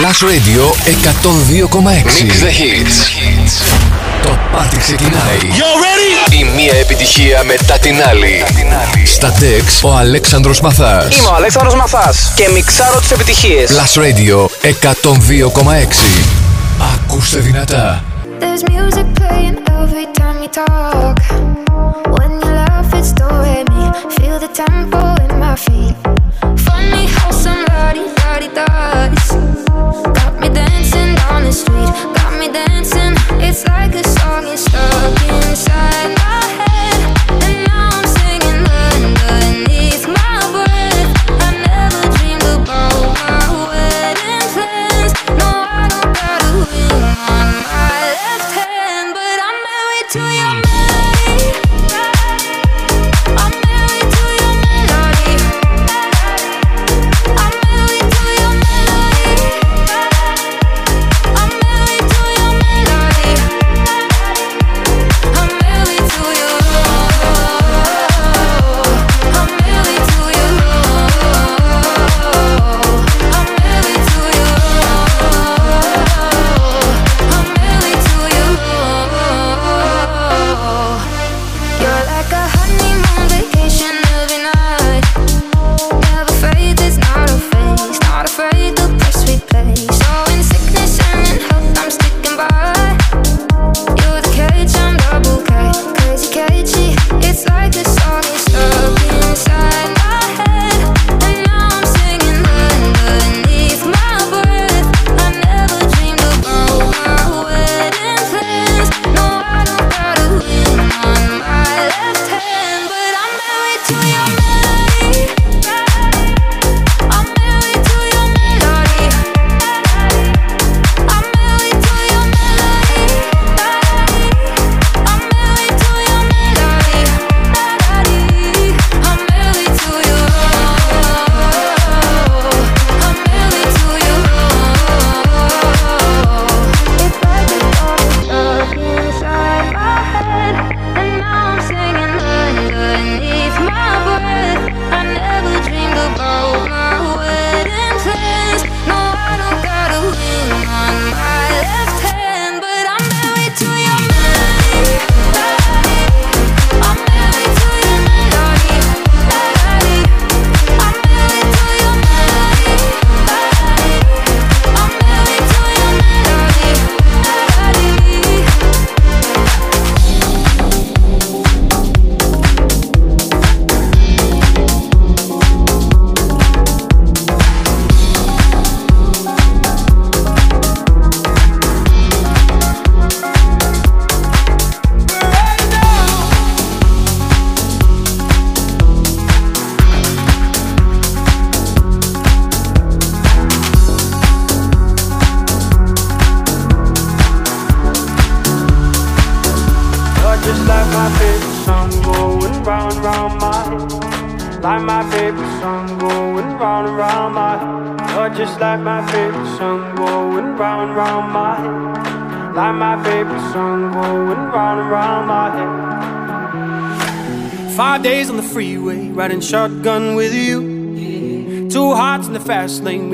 [0.00, 2.24] Plus Radio 102,6.
[2.24, 2.96] Mix the hits.
[4.22, 5.38] Το πάρτι ξεκινάει.
[5.42, 6.32] You ready?
[6.32, 8.42] Η μία επιτυχία μετά την άλλη.
[9.06, 11.16] Στα τεξ ο Αλέξανδρος Μαθάς.
[11.16, 13.70] Είμαι ο Αλέξανδρος Μαθάς και μιξάρω τις επιτυχίες.
[13.70, 16.22] Plus Radio 102,6.
[16.94, 18.04] Ακούστε δυνατά.
[18.40, 21.14] There's music playing every time you talk.
[22.16, 23.84] When you laugh, it's doing me.
[24.16, 25.96] Feel the tempo in my feet.
[26.68, 29.29] Funny how somebody, body does.
[31.52, 31.92] Street.
[32.14, 33.14] Got me dancing.
[33.40, 36.49] It's like a song is stuck inside my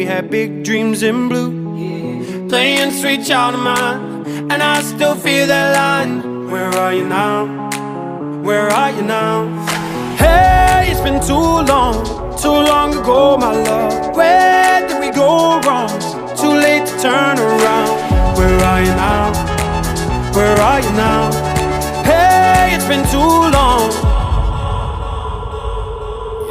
[0.07, 1.51] had big dreams in blue.
[2.49, 6.49] Playing sweet child of mine, and I still feel that line.
[6.49, 7.47] Where are you now?
[8.43, 9.37] Where are you now?
[10.17, 11.97] Hey, it's been too long,
[12.41, 14.17] too long ago, my love.
[14.17, 15.91] Where did we go wrong?
[16.37, 17.97] Too late to turn around.
[18.39, 19.27] Where are you now?
[20.37, 21.33] Where are you now?
[22.05, 24.16] Hey, it's been too long.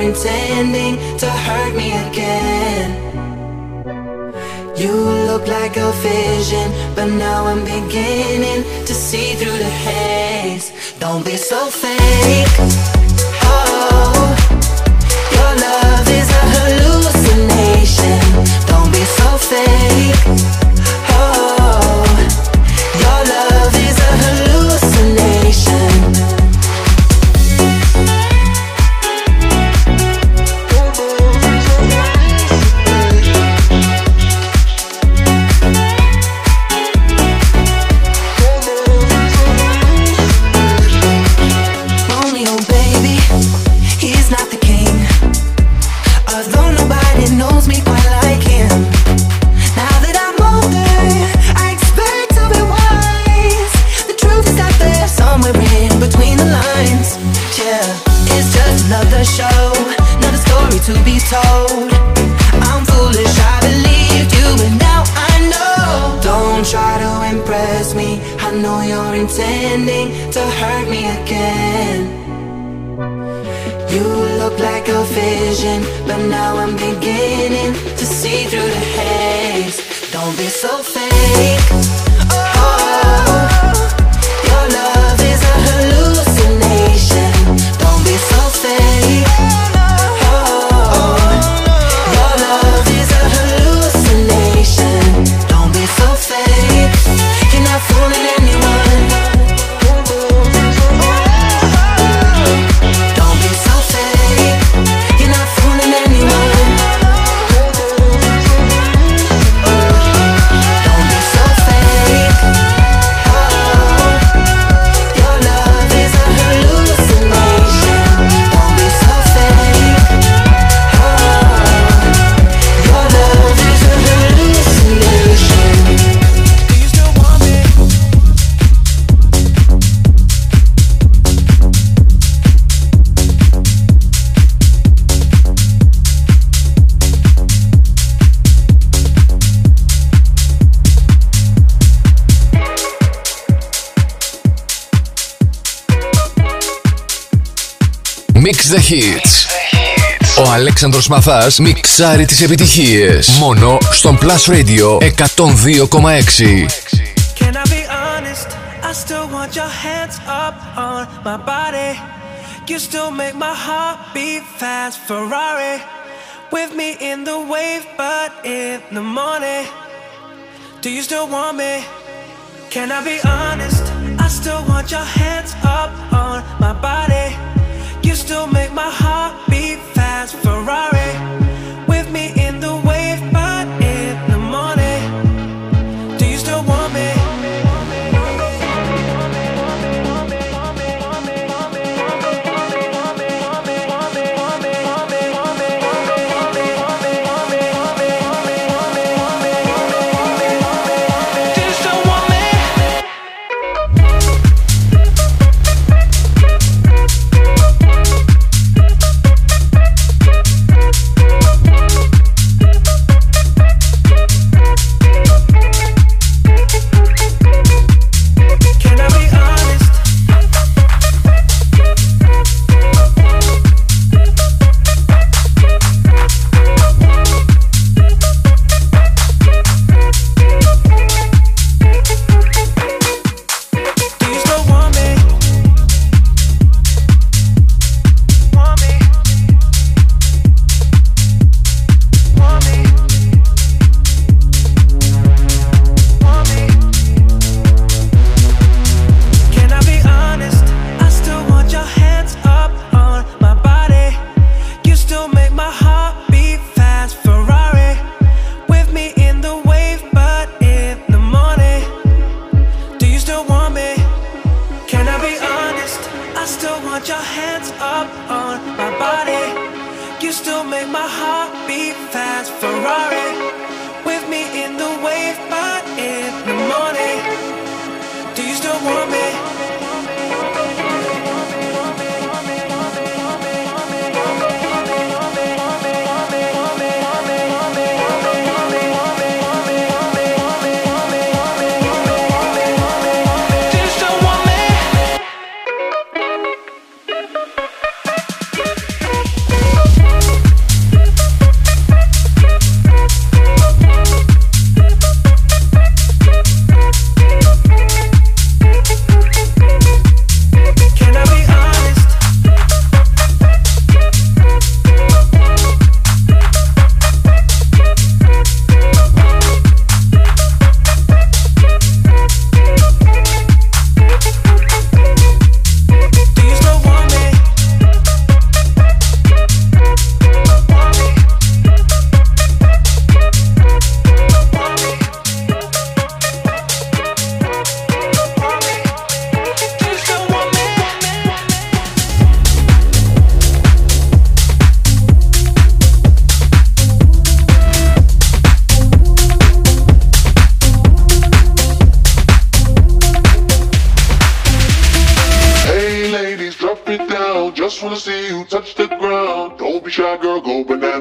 [0.00, 2.88] you're intending to hurt me again.
[4.76, 4.92] You
[5.26, 10.72] look like a vision, but now I'm beginning to see through the haze.
[11.00, 12.54] Don't be so fake.
[13.42, 14.36] Oh,
[15.36, 18.20] your love is a hallucination.
[18.66, 20.22] Don't be so fake.
[21.18, 22.04] Oh,
[23.02, 24.47] your love is a hallucination.
[80.48, 81.67] so fake.
[148.70, 149.46] the hits.
[150.46, 153.28] Ο Αλέξανδρος Μαθάς μιξάρει τις επιτυχίες.
[153.28, 156.66] Μόνο στον Plus Radio 102,6.
[165.06, 165.76] Ferrari
[166.54, 169.66] with me in the wave, but in the morning.
[178.28, 180.36] still make my heart beat fast.
[180.44, 181.12] Ferrari
[181.88, 182.26] with me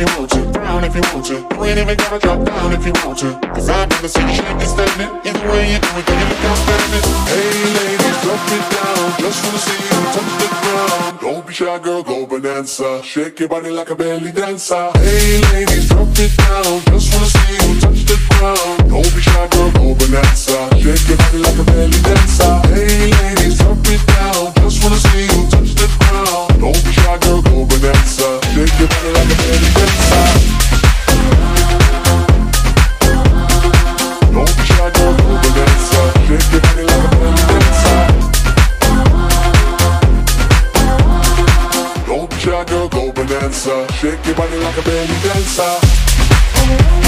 [0.00, 1.34] if you want to, down if you want to.
[1.34, 3.34] You ain't even gotta drop down if you want to.
[3.50, 5.10] Cause I've never seen you shake it standing.
[5.26, 7.04] Either way you do it, then you look outstanding.
[7.26, 9.06] Hey, ladies, drop it down.
[9.18, 11.18] Just wanna see you touch the ground.
[11.20, 13.02] Don't be shy, girl, go bananza.
[13.02, 14.90] Shake your body like a belly dancer.
[15.02, 16.78] Hey, ladies, drop it down.
[16.94, 18.78] Just wanna see you touch the ground.
[18.86, 20.58] Don't be shy, girl, go bananza.
[20.78, 22.54] Shake your body like a belly dancer.
[22.70, 24.54] Hey, ladies, drop it down.
[24.62, 26.60] Just wanna see you touch the ground.
[26.62, 27.27] Don't be shy, girl,
[44.68, 47.07] like a belly dancer.